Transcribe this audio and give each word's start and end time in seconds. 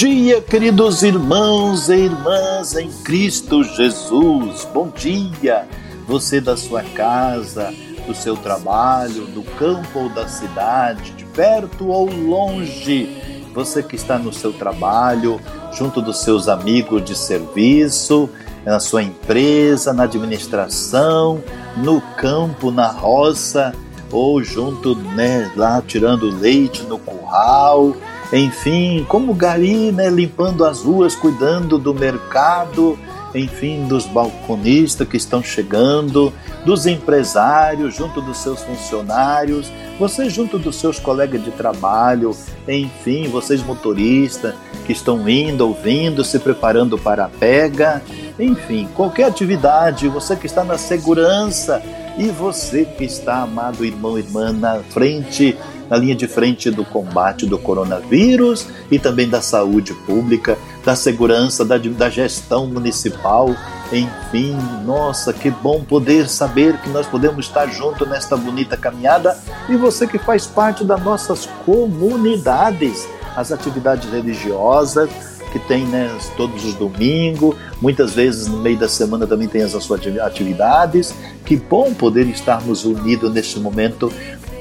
dia, 0.00 0.40
queridos 0.40 1.02
irmãos 1.02 1.90
e 1.90 1.94
irmãs 1.94 2.74
em 2.74 2.90
Cristo 3.04 3.62
Jesus. 3.62 4.66
Bom 4.72 4.88
dia, 4.88 5.68
você 6.06 6.40
da 6.40 6.56
sua 6.56 6.82
casa, 6.82 7.70
do 8.06 8.14
seu 8.14 8.34
trabalho, 8.34 9.26
do 9.26 9.42
campo 9.42 9.98
ou 9.98 10.08
da 10.08 10.26
cidade, 10.26 11.10
de 11.10 11.26
perto 11.26 11.88
ou 11.88 12.10
longe. 12.10 13.14
Você 13.54 13.82
que 13.82 13.94
está 13.94 14.18
no 14.18 14.32
seu 14.32 14.54
trabalho, 14.54 15.38
junto 15.74 16.00
dos 16.00 16.22
seus 16.22 16.48
amigos 16.48 17.04
de 17.04 17.14
serviço, 17.14 18.30
na 18.64 18.80
sua 18.80 19.02
empresa, 19.02 19.92
na 19.92 20.04
administração, 20.04 21.44
no 21.76 22.00
campo, 22.16 22.70
na 22.70 22.88
roça, 22.88 23.74
ou 24.10 24.42
junto, 24.42 24.94
né, 24.94 25.52
lá 25.54 25.82
tirando 25.86 26.30
leite 26.30 26.84
no 26.84 26.98
curral 26.98 27.94
enfim, 28.32 29.04
como 29.08 29.34
gari, 29.34 29.90
né, 29.90 30.08
limpando 30.08 30.64
as 30.64 30.80
ruas, 30.82 31.14
cuidando 31.14 31.78
do 31.78 31.92
mercado, 31.92 32.98
enfim, 33.34 33.86
dos 33.86 34.06
balconistas 34.06 35.06
que 35.08 35.16
estão 35.16 35.42
chegando, 35.42 36.32
dos 36.64 36.86
empresários, 36.86 37.94
junto 37.94 38.20
dos 38.20 38.38
seus 38.38 38.60
funcionários, 38.62 39.70
você 39.98 40.28
junto 40.28 40.58
dos 40.58 40.76
seus 40.76 40.98
colegas 40.98 41.42
de 41.42 41.50
trabalho, 41.50 42.36
enfim, 42.68 43.28
vocês 43.28 43.62
motoristas 43.62 44.54
que 44.86 44.92
estão 44.92 45.28
indo, 45.28 45.66
ouvindo, 45.66 46.24
se 46.24 46.38
preparando 46.38 46.98
para 46.98 47.24
a 47.24 47.28
pega, 47.28 48.02
enfim, 48.38 48.88
qualquer 48.94 49.24
atividade, 49.24 50.08
você 50.08 50.36
que 50.36 50.46
está 50.46 50.64
na 50.64 50.78
segurança 50.78 51.82
e 52.18 52.28
você 52.28 52.84
que 52.84 53.04
está, 53.04 53.42
amado 53.42 53.84
irmão 53.84 54.18
e 54.18 54.22
irmã, 54.22 54.52
na 54.52 54.80
frente 54.80 55.56
na 55.90 55.96
linha 55.96 56.14
de 56.14 56.28
frente 56.28 56.70
do 56.70 56.84
combate 56.84 57.44
do 57.44 57.58
coronavírus 57.58 58.68
e 58.90 58.98
também 58.98 59.28
da 59.28 59.42
saúde 59.42 59.92
pública, 59.92 60.56
da 60.84 60.94
segurança, 60.94 61.64
da, 61.64 61.76
da 61.76 62.08
gestão 62.08 62.66
municipal. 62.66 63.54
Enfim, 63.92 64.56
nossa, 64.86 65.32
que 65.32 65.50
bom 65.50 65.82
poder 65.82 66.28
saber 66.28 66.78
que 66.78 66.88
nós 66.90 67.08
podemos 67.08 67.46
estar 67.46 67.66
juntos 67.66 68.08
nesta 68.08 68.36
bonita 68.36 68.76
caminhada 68.76 69.36
e 69.68 69.76
você 69.76 70.06
que 70.06 70.18
faz 70.18 70.46
parte 70.46 70.84
das 70.84 71.02
nossas 71.02 71.46
comunidades, 71.66 73.08
as 73.34 73.50
atividades 73.50 74.08
religiosas, 74.08 75.10
que 75.50 75.58
tem 75.58 75.84
né, 75.84 76.16
todos 76.36 76.64
os 76.64 76.74
domingos, 76.74 77.56
muitas 77.80 78.14
vezes 78.14 78.46
no 78.46 78.58
meio 78.58 78.78
da 78.78 78.88
semana 78.88 79.26
também 79.26 79.48
tem 79.48 79.62
as 79.62 79.72
suas 79.72 80.00
atividades. 80.22 81.12
Que 81.44 81.56
bom 81.56 81.92
poder 81.92 82.28
estarmos 82.28 82.84
unidos 82.84 83.32
neste 83.32 83.58
momento 83.58 84.12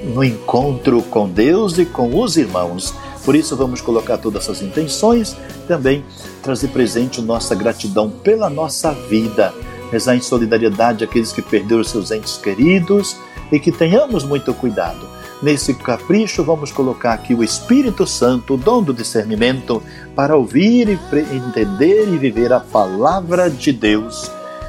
no 0.03 0.23
encontro 0.23 1.01
com 1.03 1.27
Deus 1.29 1.77
e 1.77 1.85
com 1.85 2.19
os 2.19 2.37
irmãos. 2.37 2.93
Por 3.25 3.35
isso, 3.35 3.55
vamos 3.55 3.81
colocar 3.81 4.17
todas 4.17 4.43
essas 4.43 4.61
intenções, 4.61 5.35
também 5.67 6.03
trazer 6.41 6.69
presente 6.69 7.21
nossa 7.21 7.53
gratidão 7.53 8.09
pela 8.09 8.49
nossa 8.49 8.91
vida, 8.91 9.53
rezar 9.91 10.15
em 10.15 10.21
solidariedade 10.21 11.03
àqueles 11.03 11.31
que 11.31 11.41
perderam 11.41 11.83
seus 11.83 12.11
entes 12.11 12.37
queridos 12.37 13.17
e 13.51 13.59
que 13.59 13.71
tenhamos 13.71 14.23
muito 14.23 14.53
cuidado. 14.53 15.07
Nesse 15.41 15.73
capricho, 15.73 16.43
vamos 16.43 16.71
colocar 16.71 17.13
aqui 17.13 17.33
o 17.33 17.43
Espírito 17.43 18.05
Santo, 18.05 18.55
o 18.55 18.57
dom 18.57 18.83
do 18.83 18.93
discernimento, 18.93 19.81
para 20.15 20.35
ouvir 20.35 20.89
e 20.89 20.99
entender 21.35 22.09
e 22.09 22.17
viver 22.17 22.51
a 22.51 22.59
palavra 22.59 23.49
de 23.49 23.71
Deus. 23.71 24.38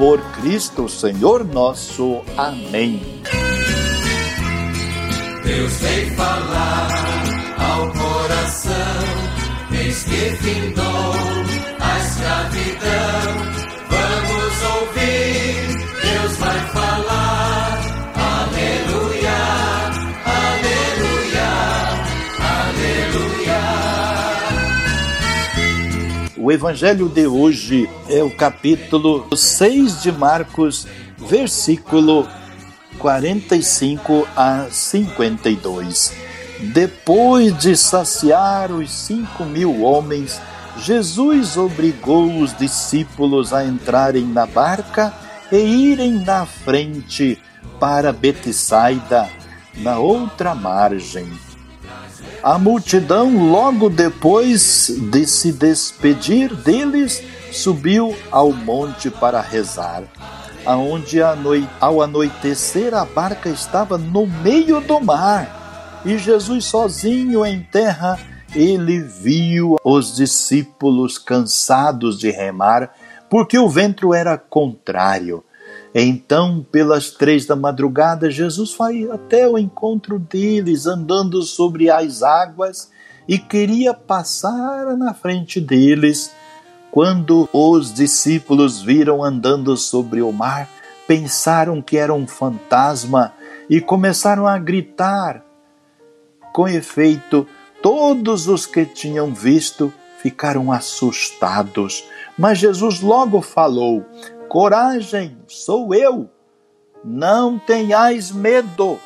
por 0.00 0.18
Cristo 0.40 0.88
Senhor 0.88 1.44
nosso. 1.44 2.22
Amém. 2.34 3.02
Deus 5.44 5.72
vem 5.74 6.10
falar 6.16 6.88
ao 7.58 7.92
coração, 7.92 8.74
eis 9.70 10.02
que 10.04 10.36
findou 10.36 11.12
a 11.80 11.98
escravidão. 11.98 13.59
O 26.50 26.52
evangelho 26.52 27.08
de 27.08 27.28
hoje 27.28 27.88
é 28.08 28.24
o 28.24 28.28
capítulo 28.28 29.24
6 29.36 30.02
de 30.02 30.10
Marcos, 30.10 30.84
versículo 31.16 32.26
45 32.98 34.26
a 34.36 34.66
52. 34.68 36.12
Depois 36.74 37.56
de 37.56 37.76
saciar 37.76 38.72
os 38.72 38.90
cinco 38.90 39.44
mil 39.44 39.82
homens, 39.82 40.42
Jesus 40.78 41.56
obrigou 41.56 42.40
os 42.40 42.52
discípulos 42.58 43.52
a 43.52 43.64
entrarem 43.64 44.24
na 44.24 44.44
barca 44.44 45.14
e 45.52 45.56
irem 45.56 46.14
na 46.14 46.46
frente 46.46 47.40
para 47.78 48.12
Betsaida, 48.12 49.30
na 49.76 50.00
outra 50.00 50.52
margem. 50.52 51.30
A 52.42 52.58
multidão, 52.58 53.50
logo 53.50 53.90
depois 53.90 54.90
de 55.10 55.26
se 55.26 55.52
despedir 55.52 56.54
deles, 56.54 57.22
subiu 57.52 58.16
ao 58.30 58.50
monte 58.50 59.10
para 59.10 59.42
rezar. 59.42 60.04
Aonde 60.64 61.18
ao 61.22 62.00
anoitecer 62.00 62.94
a 62.94 63.04
barca 63.04 63.50
estava 63.50 63.98
no 63.98 64.26
meio 64.26 64.80
do 64.80 65.00
mar 65.00 66.00
e 66.04 66.16
Jesus 66.16 66.64
sozinho 66.64 67.44
em 67.44 67.62
terra, 67.62 68.18
ele 68.54 69.00
viu 69.00 69.76
os 69.84 70.16
discípulos 70.16 71.18
cansados 71.18 72.18
de 72.18 72.30
remar, 72.30 72.94
porque 73.28 73.58
o 73.58 73.68
vento 73.68 74.14
era 74.14 74.38
contrário. 74.38 75.44
Então, 75.94 76.64
pelas 76.70 77.10
três 77.10 77.46
da 77.46 77.56
madrugada, 77.56 78.30
Jesus 78.30 78.72
foi 78.72 79.10
até 79.10 79.48
o 79.48 79.58
encontro 79.58 80.18
deles, 80.18 80.86
andando 80.86 81.42
sobre 81.42 81.90
as 81.90 82.22
águas, 82.22 82.90
e 83.28 83.38
queria 83.38 83.92
passar 83.92 84.96
na 84.96 85.12
frente 85.12 85.60
deles. 85.60 86.32
Quando 86.92 87.48
os 87.52 87.92
discípulos 87.92 88.82
viram 88.82 89.22
andando 89.22 89.76
sobre 89.76 90.22
o 90.22 90.32
mar, 90.32 90.68
pensaram 91.06 91.82
que 91.82 91.96
era 91.96 92.14
um 92.14 92.26
fantasma 92.26 93.32
e 93.68 93.80
começaram 93.80 94.46
a 94.46 94.58
gritar. 94.58 95.44
Com 96.52 96.68
efeito, 96.68 97.46
todos 97.82 98.48
os 98.48 98.66
que 98.66 98.84
tinham 98.84 99.32
visto 99.32 99.92
ficaram 100.20 100.70
assustados. 100.70 102.04
Mas 102.36 102.58
Jesus 102.58 103.00
logo 103.00 103.40
falou: 103.40 104.04
Coragem, 104.50 105.38
sou 105.48 105.94
eu, 105.94 106.28
não 107.02 107.58
tenhais 107.58 108.30
medo. 108.30 108.98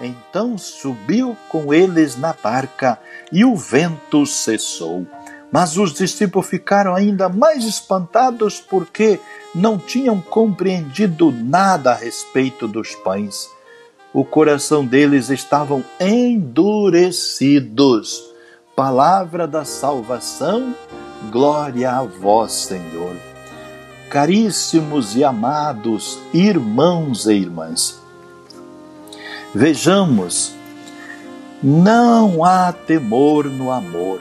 Então 0.00 0.56
subiu 0.56 1.36
com 1.48 1.74
eles 1.74 2.16
na 2.16 2.32
barca 2.32 2.96
e 3.32 3.44
o 3.44 3.56
vento 3.56 4.24
cessou. 4.24 5.04
Mas 5.50 5.76
os 5.76 5.92
discípulos 5.94 6.46
ficaram 6.46 6.94
ainda 6.94 7.28
mais 7.28 7.64
espantados 7.64 8.60
porque 8.60 9.18
não 9.52 9.78
tinham 9.78 10.20
compreendido 10.20 11.32
nada 11.32 11.90
a 11.90 11.96
respeito 11.96 12.68
dos 12.68 12.94
pães 12.96 13.48
o 14.16 14.24
coração 14.24 14.86
deles 14.86 15.28
estavam 15.28 15.84
endurecidos. 16.00 17.04
palavra 18.74 19.46
da 19.46 19.62
salvação, 19.62 20.74
glória 21.30 21.90
a 21.90 22.02
vós, 22.02 22.52
Senhor. 22.52 23.35
Caríssimos 24.10 25.16
e 25.16 25.24
amados 25.24 26.18
irmãos 26.32 27.26
e 27.26 27.32
irmãs, 27.32 28.00
vejamos, 29.52 30.54
não 31.60 32.44
há 32.44 32.72
temor 32.72 33.46
no 33.46 33.72
amor, 33.72 34.20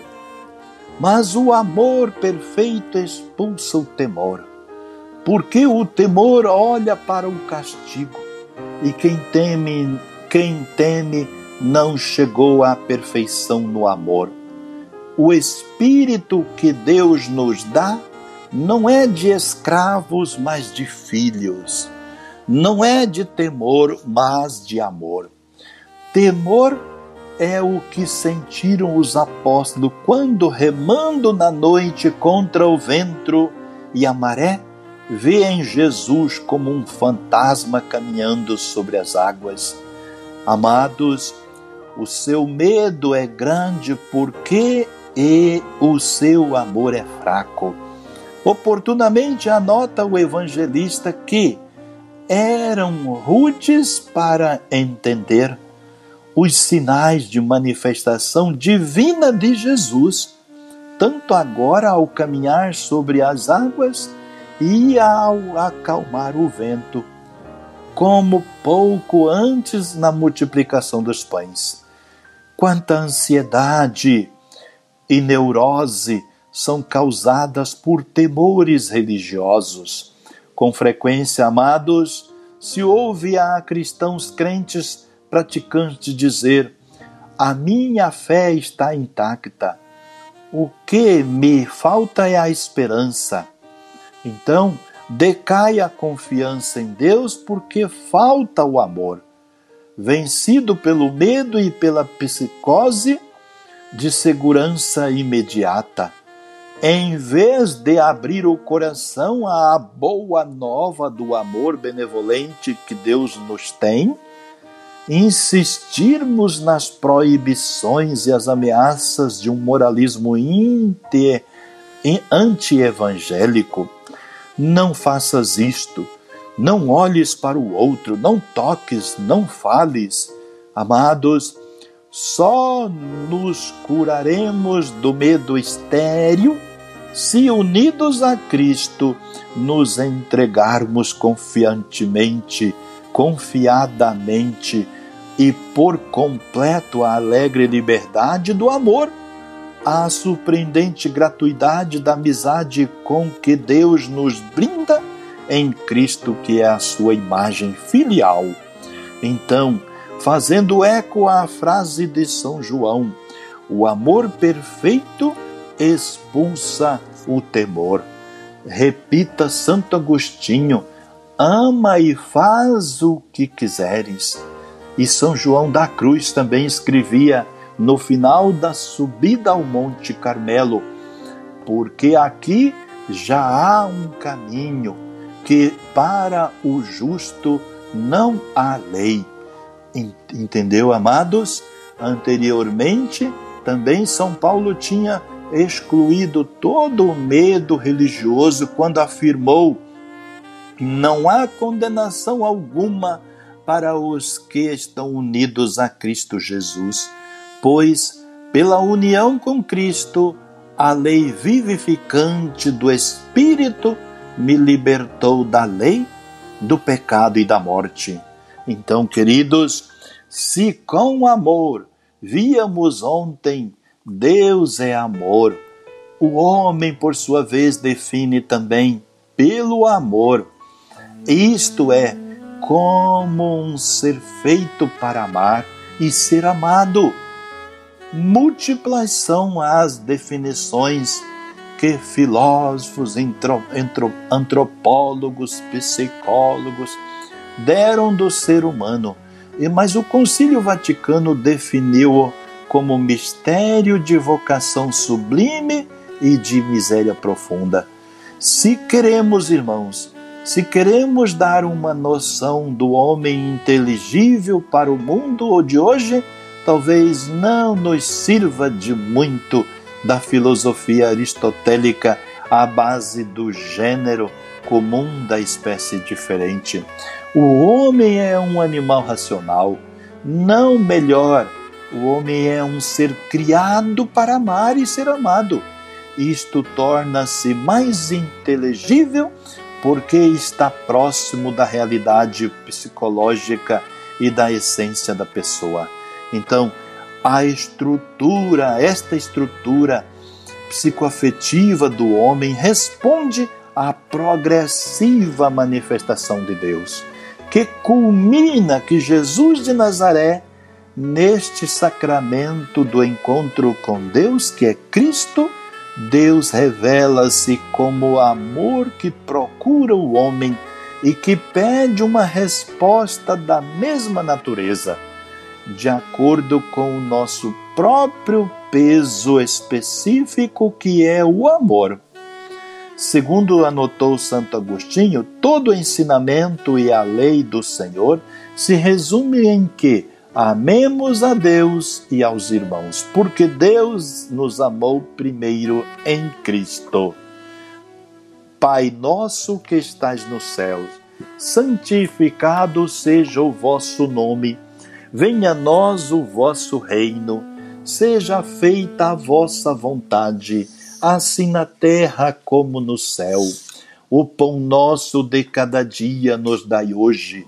mas 0.99 1.35
o 1.35 1.53
amor 1.53 2.11
perfeito 2.11 2.97
expulsa 2.97 3.77
o 3.77 3.85
temor, 3.85 4.43
porque 5.23 5.67
o 5.67 5.85
temor 5.85 6.47
olha 6.47 6.95
para 6.95 7.29
o 7.29 7.39
castigo, 7.41 8.19
e 8.81 8.91
quem 8.91 9.17
teme, 9.31 9.99
quem 10.31 10.67
teme 10.75 11.27
não 11.61 11.95
chegou 11.95 12.63
à 12.63 12.75
perfeição 12.75 13.61
no 13.61 13.87
amor. 13.87 14.31
O 15.15 15.31
espírito 15.31 16.43
que 16.57 16.73
Deus 16.73 17.29
nos 17.29 17.63
dá 17.65 17.99
não 18.51 18.89
é 18.89 19.07
de 19.07 19.29
escravos, 19.29 20.37
mas 20.37 20.73
de 20.73 20.85
filhos. 20.85 21.89
Não 22.47 22.83
é 22.83 23.05
de 23.05 23.25
temor, 23.25 23.99
mas 24.05 24.65
de 24.65 24.79
amor. 24.79 25.31
Temor 26.13 26.79
é 27.39 27.61
o 27.61 27.81
que 27.91 28.05
sentiram 28.05 28.95
os 28.95 29.17
apóstolos 29.17 29.91
quando, 30.05 30.47
remando 30.47 31.33
na 31.33 31.51
noite 31.51 32.09
contra 32.11 32.67
o 32.67 32.77
vento 32.77 33.51
e 33.93 34.05
a 34.05 34.13
maré, 34.13 34.61
veem 35.09 35.63
Jesus 35.63 36.39
como 36.39 36.71
um 36.71 36.85
fantasma 36.85 37.81
caminhando 37.81 38.57
sobre 38.57 38.97
as 38.97 39.15
águas. 39.15 39.75
Amados, 40.45 41.33
o 41.97 42.05
seu 42.05 42.45
medo 42.47 43.13
é 43.15 43.25
grande 43.25 43.95
porque 44.11 44.87
e 45.15 45.63
o 45.79 45.99
seu 45.99 46.55
amor 46.55 46.93
é 46.93 47.05
fraco. 47.21 47.73
Oportunamente 48.45 49.49
anota 49.49 50.05
o 50.05 50.19
evangelista 50.19 51.11
que 51.11 51.57
eram 52.29 53.13
rudes 53.15 53.99
para 53.99 54.61
entender 54.69 55.57
os 56.35 56.55
sinais 56.55 57.23
de 57.23 57.41
manifestação 57.41 58.53
divina 58.53 59.33
de 59.33 59.55
Jesus, 59.55 60.35
tanto 60.99 61.33
agora 61.33 61.89
ao 61.89 62.05
caminhar 62.05 62.75
sobre 62.75 63.19
as 63.19 63.49
águas 63.49 64.11
e 64.61 64.99
ao 64.99 65.57
acalmar 65.57 66.37
o 66.37 66.47
vento, 66.47 67.03
como 67.95 68.43
pouco 68.61 69.27
antes 69.27 69.95
na 69.95 70.11
multiplicação 70.11 71.01
dos 71.01 71.23
pães. 71.23 71.83
Quanta 72.55 72.93
ansiedade 72.93 74.29
e 75.09 75.19
neurose 75.19 76.23
são 76.55 76.81
causadas 76.81 77.73
por 77.73 78.01
temores 78.01 78.89
religiosos. 78.89 80.13
Com 80.55 80.71
frequência, 80.71 81.45
amados, 81.45 82.33
se 82.57 82.81
ouve 82.81 83.37
a 83.37 83.59
cristãos 83.59 84.31
crentes 84.31 85.05
praticantes 85.29 86.15
dizer: 86.15 86.73
A 87.37 87.53
minha 87.53 88.09
fé 88.09 88.53
está 88.53 88.95
intacta. 88.95 89.77
O 90.53 90.69
que 90.85 91.21
me 91.21 91.65
falta 91.65 92.29
é 92.29 92.37
a 92.37 92.49
esperança. 92.49 93.45
Então, 94.23 94.79
decai 95.09 95.81
a 95.81 95.89
confiança 95.89 96.79
em 96.79 96.93
Deus 96.93 97.35
porque 97.35 97.89
falta 97.89 98.63
o 98.63 98.79
amor 98.79 99.21
vencido 99.97 100.75
pelo 100.75 101.11
medo 101.11 101.59
e 101.59 101.71
pela 101.71 102.03
psicose 102.05 103.19
de 103.93 104.11
segurança 104.11 105.09
imediata. 105.09 106.11
Em 106.87 107.17
vez 107.17 107.73
de 107.73 107.97
abrir 107.97 108.45
o 108.45 108.55
coração 108.55 109.47
à 109.47 109.79
boa 109.79 110.45
nova 110.45 111.09
do 111.09 111.33
amor 111.33 111.75
benevolente 111.75 112.77
que 112.85 112.93
Deus 112.93 113.37
nos 113.47 113.71
tem, 113.71 114.15
insistirmos 115.09 116.59
nas 116.59 116.87
proibições 116.87 118.27
e 118.27 118.31
as 118.31 118.47
ameaças 118.47 119.41
de 119.41 119.49
um 119.49 119.55
moralismo 119.55 120.35
anti-evangélico. 122.31 123.89
Não 124.55 124.93
faças 124.93 125.57
isto 125.57 126.07
não 126.55 126.87
olhes 126.89 127.33
para 127.33 127.57
o 127.57 127.73
outro, 127.73 128.15
não 128.15 128.39
toques, 128.53 129.15
não 129.17 129.47
fales. 129.47 130.31
Amados, 130.75 131.57
só 132.11 132.87
nos 132.87 133.73
curaremos 133.87 134.91
do 134.91 135.11
medo 135.11 135.57
estéril 135.57 136.57
se, 137.15 137.49
unidos 137.49 138.21
a 138.21 138.35
Cristo, 138.35 139.15
nos 139.55 139.97
entregarmos 139.97 141.13
confiantemente, 141.13 142.75
confiadamente 143.13 144.85
e 145.39 145.53
por 145.73 145.97
completo 145.97 147.05
à 147.05 147.15
alegre 147.15 147.67
liberdade 147.67 148.53
do 148.53 148.69
amor, 148.69 149.09
à 149.85 150.09
surpreendente 150.09 151.07
gratuidade 151.07 151.99
da 151.99 152.13
amizade 152.13 152.89
com 153.05 153.29
que 153.29 153.55
Deus 153.55 154.09
nos 154.09 154.41
brinda 154.53 155.01
em 155.49 155.71
Cristo, 155.71 156.35
que 156.43 156.61
é 156.61 156.67
a 156.67 156.79
sua 156.79 157.13
imagem 157.13 157.73
filial. 157.73 158.43
Então, 159.23 159.81
fazendo 160.19 160.83
eco 160.83 161.29
à 161.29 161.47
frase 161.47 162.07
de 162.07 162.25
São 162.25 162.61
João, 162.61 163.09
o 163.69 163.87
amor 163.87 164.27
perfeito 164.29 165.33
expulsa 165.79 167.01
o 167.27 167.41
temor. 167.41 168.01
Repita 168.65 169.49
Santo 169.49 169.95
Agostinho: 169.95 170.83
ama 171.37 171.99
e 171.99 172.15
faz 172.15 173.01
o 173.01 173.21
que 173.31 173.47
quiseres. 173.47 174.41
E 174.97 175.05
São 175.05 175.35
João 175.35 175.69
da 175.69 175.87
Cruz 175.87 176.31
também 176.31 176.65
escrevia 176.65 177.45
no 177.77 177.97
final 177.97 178.53
da 178.53 178.73
subida 178.73 179.51
ao 179.51 179.63
Monte 179.63 180.13
Carmelo: 180.13 180.81
porque 181.65 182.15
aqui 182.15 182.73
já 183.09 183.41
há 183.41 183.85
um 183.85 184.07
caminho 184.19 184.95
que 185.43 185.73
para 185.93 186.51
o 186.63 186.81
justo 186.81 187.61
não 187.93 188.41
há 188.55 188.77
lei. 188.91 189.23
Entendeu, 190.33 190.91
amados? 190.91 191.63
Anteriormente, 191.99 193.31
também 193.63 194.05
São 194.05 194.33
Paulo 194.33 194.73
tinha 194.73 195.21
excluído 195.51 196.43
todo 196.43 197.09
o 197.09 197.15
medo 197.15 197.75
religioso 197.75 198.67
quando 198.67 198.99
afirmou: 198.99 199.77
não 200.79 201.29
há 201.29 201.47
condenação 201.47 202.43
alguma 202.43 203.21
para 203.65 203.97
os 203.97 204.37
que 204.37 204.71
estão 204.71 205.11
unidos 205.13 205.79
a 205.79 205.89
Cristo 205.89 206.39
Jesus, 206.39 207.09
pois 207.61 208.25
pela 208.55 208.79
união 208.79 209.37
com 209.37 209.61
Cristo, 209.61 210.33
a 210.77 210.93
lei 210.93 211.31
vivificante 211.31 212.71
do 212.71 212.89
Espírito 212.89 213.97
me 214.37 214.55
libertou 214.55 215.43
da 215.43 215.65
lei, 215.65 216.05
do 216.61 216.77
pecado 216.77 217.37
e 217.37 217.43
da 217.43 217.59
morte. 217.59 218.19
Então, 218.65 219.05
queridos, 219.05 219.89
se 220.29 220.71
com 220.71 221.27
amor 221.27 221.87
víamos 222.21 223.03
ontem 223.03 223.73
Deus 224.07 224.79
é 224.79 224.93
amor, 224.93 225.57
o 226.19 226.35
homem, 226.35 226.93
por 226.93 227.15
sua 227.15 227.43
vez, 227.43 227.77
define 227.77 228.39
também 228.39 229.03
pelo 229.35 229.87
amor. 229.87 230.45
Isto 231.27 231.91
é, 231.91 232.15
como 232.61 233.63
um 233.63 233.79
ser 233.79 234.21
feito 234.43 234.87
para 234.99 235.23
amar 235.23 235.65
e 235.99 236.11
ser 236.11 236.45
amado. 236.45 237.11
Múltiplas 238.13 239.09
são 239.09 239.59
as 239.59 239.97
definições 239.97 241.23
que 241.79 241.97
filósofos, 241.97 243.15
antropólogos, 244.29 245.61
psicólogos 245.71 246.91
deram 247.57 248.15
do 248.15 248.29
ser 248.29 248.65
humano. 248.65 249.17
Mas 249.73 249.95
o 249.95 250.03
Concílio 250.03 250.61
Vaticano 250.61 251.33
definiu-o 251.33 252.44
como 252.75 252.97
mistério 252.97 253.97
de 253.97 254.17
vocação 254.17 254.91
sublime 254.91 255.87
e 256.21 256.35
de 256.35 256.61
miséria 256.61 257.15
profunda. 257.15 257.87
Se 258.37 258.75
queremos, 258.75 259.49
irmãos, 259.49 260.13
se 260.43 260.61
queremos 260.61 261.33
dar 261.33 261.63
uma 261.63 261.93
noção 261.93 262.73
do 262.73 262.91
homem 262.91 263.53
inteligível 263.53 264.59
para 264.59 264.91
o 264.91 264.97
mundo 264.97 265.61
de 265.61 265.79
hoje, 265.79 266.21
talvez 266.65 267.29
não 267.29 267.77
nos 267.77 268.03
sirva 268.03 268.69
de 268.69 268.93
muito 268.93 269.65
da 270.03 270.19
filosofia 270.19 271.07
aristotélica 271.07 272.19
à 272.51 272.65
base 272.65 273.23
do 273.23 273.53
gênero 273.53 274.29
comum 274.67 275.25
da 275.27 275.39
espécie 275.39 275.99
diferente. 275.99 276.83
O 277.33 277.61
homem 277.61 278.19
é 278.19 278.37
um 278.37 278.59
animal 278.59 279.01
racional, 279.01 279.77
não 280.25 280.77
melhor 280.77 281.49
O 281.95 282.07
homem 282.07 282.49
é 282.49 282.61
um 282.61 282.81
ser 282.81 283.15
criado 283.29 284.05
para 284.05 284.35
amar 284.35 284.75
e 284.77 284.85
ser 284.85 285.07
amado. 285.07 285.63
Isto 286.17 286.61
torna-se 286.61 287.53
mais 287.53 288.11
inteligível 288.11 289.31
porque 289.81 290.17
está 290.17 290.69
próximo 290.69 291.53
da 291.53 291.63
realidade 291.63 292.51
psicológica 292.65 293.81
e 294.19 294.29
da 294.29 294.51
essência 294.51 295.15
da 295.15 295.25
pessoa. 295.25 295.89
Então, 296.33 296.71
a 297.23 297.45
estrutura, 297.45 298.81
esta 298.81 299.15
estrutura 299.15 300.05
psicoafetiva 300.69 301.89
do 301.89 302.15
homem 302.15 302.53
responde 302.53 303.49
à 303.75 303.93
progressiva 303.93 305.49
manifestação 305.49 306.43
de 306.43 306.55
Deus, 306.55 307.03
que 307.49 307.65
culmina 307.83 308.81
que 308.81 308.99
Jesus 308.99 309.63
de 309.63 309.71
Nazaré, 309.71 310.43
neste 310.95 311.67
sacramento 311.67 312.83
do 312.83 313.03
encontro 313.03 313.75
com 313.83 313.99
Deus, 314.07 314.49
que 314.49 314.65
é 314.65 314.73
Cristo, 314.89 315.49
Deus 316.09 316.51
revela-se 316.51 317.57
como 317.71 318.19
amor 318.19 318.89
que 318.91 319.11
procura 319.11 319.95
o 319.95 320.13
homem 320.13 320.57
e 321.03 321.13
que 321.13 321.35
pede 321.35 322.01
uma 322.01 322.23
resposta 322.23 323.35
da 323.35 323.61
mesma 323.61 324.23
natureza, 324.23 324.97
de 325.67 325.89
acordo 325.89 326.61
com 326.71 326.97
o 326.97 327.01
nosso 327.01 327.53
próprio 327.75 328.49
peso 328.71 329.39
específico 329.39 330.71
que 330.71 331.05
é 331.05 331.23
o 331.23 331.47
amor. 331.47 331.99
Segundo 332.97 333.65
anotou 333.65 334.17
Santo 334.17 334.55
Agostinho, 334.55 335.23
todo 335.41 335.71
o 335.71 335.73
ensinamento 335.73 336.79
e 336.79 336.93
a 336.93 337.03
lei 337.03 337.43
do 337.43 337.61
Senhor 337.61 338.21
se 338.55 338.73
resume 338.73 339.47
em 339.47 339.69
que 339.75 340.05
amemos 340.35 341.23
a 341.23 341.33
Deus 341.33 342.05
e 342.11 342.21
aos 342.21 342.51
irmãos, 342.51 343.07
porque 343.13 343.47
Deus 343.47 344.27
nos 344.29 344.59
amou 344.59 344.99
primeiro 344.99 345.85
em 346.05 346.29
Cristo. 346.43 347.15
Pai 348.59 348.91
nosso 348.91 349.57
que 349.59 349.75
estais 349.75 350.29
nos 350.29 350.43
céus, 350.43 350.89
santificado 351.37 352.89
seja 352.89 353.41
o 353.41 353.49
vosso 353.49 354.07
nome. 354.07 354.59
Venha 355.13 355.51
a 355.51 355.55
nós 355.55 356.11
o 356.11 356.21
vosso 356.21 356.79
reino. 356.79 357.41
Seja 357.85 358.43
feita 358.43 359.11
a 359.11 359.15
vossa 359.15 359.73
vontade, 359.73 360.67
assim 361.01 361.51
na 361.51 361.65
terra 361.65 362.33
como 362.43 362.81
no 362.81 362.97
céu. 362.97 363.39
O 364.09 364.25
pão 364.25 364.59
nosso 364.59 365.23
de 365.23 365.43
cada 365.45 365.83
dia 365.83 366.35
nos 366.35 366.65
dai 366.65 366.93
hoje. 366.93 367.47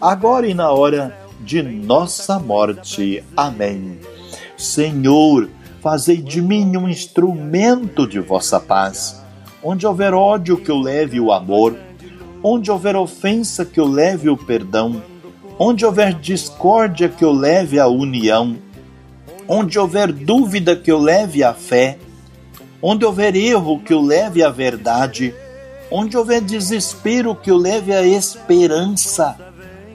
agora 0.00 0.46
e 0.46 0.54
na 0.54 0.70
hora 0.70 1.16
de 1.40 1.62
nossa 1.62 2.38
morte. 2.38 3.22
Amém. 3.36 3.98
Senhor, 4.56 5.48
fazei 5.80 6.18
de 6.18 6.42
mim 6.42 6.76
um 6.76 6.88
instrumento 6.88 8.06
de 8.06 8.20
vossa 8.20 8.58
paz 8.58 9.18
Onde 9.62 9.86
houver 9.86 10.14
ódio, 10.14 10.56
que 10.56 10.70
eu 10.70 10.78
leve 10.78 11.18
o 11.18 11.32
amor. 11.32 11.76
Onde 12.42 12.70
houver 12.70 12.94
ofensa, 12.94 13.64
que 13.64 13.80
eu 13.80 13.86
leve 13.86 14.28
o 14.28 14.36
perdão. 14.36 15.02
Onde 15.58 15.84
houver 15.84 16.14
discórdia, 16.14 17.08
que 17.08 17.24
eu 17.24 17.32
leve 17.32 17.80
a 17.80 17.88
união. 17.88 18.56
Onde 19.48 19.78
houver 19.78 20.12
dúvida, 20.12 20.76
que 20.76 20.90
eu 20.90 20.98
leve 20.98 21.42
a 21.42 21.52
fé. 21.52 21.98
Onde 22.80 23.04
houver 23.04 23.34
erro, 23.34 23.80
que 23.80 23.92
eu 23.92 24.00
leve 24.00 24.44
a 24.44 24.50
verdade. 24.50 25.34
Onde 25.90 26.16
houver 26.16 26.40
desespero, 26.40 27.34
que 27.34 27.50
eu 27.50 27.56
leve 27.56 27.92
a 27.92 28.06
esperança. 28.06 29.36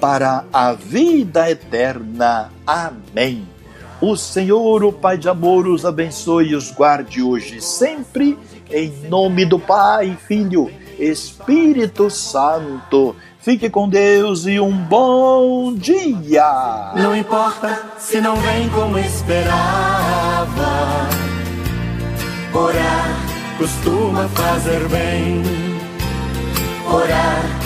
para 0.00 0.44
a 0.52 0.72
vida 0.72 1.50
eterna. 1.50 2.50
Amém. 2.66 3.46
O 4.00 4.16
Senhor, 4.16 4.84
o 4.84 4.92
Pai 4.92 5.16
de 5.16 5.28
amor, 5.28 5.66
os 5.66 5.84
abençoe 5.84 6.48
e 6.48 6.54
os 6.54 6.70
guarde 6.70 7.22
hoje 7.22 7.60
sempre 7.62 8.38
em 8.70 8.90
nome 9.08 9.44
do 9.44 9.58
Pai, 9.58 10.16
Filho, 10.26 10.70
Espírito 10.98 12.10
Santo. 12.10 13.14
Fique 13.40 13.70
com 13.70 13.88
Deus 13.88 14.44
e 14.46 14.58
um 14.58 14.72
bom 14.72 15.72
dia. 15.74 16.92
Não 16.96 17.14
importa 17.14 17.80
se 17.98 18.20
não 18.20 18.36
vem 18.36 18.68
como 18.70 18.98
esperava. 18.98 19.56
Orar 22.52 23.16
costuma 23.56 24.28
fazer 24.28 24.88
bem. 24.88 25.42
Orar 26.92 27.65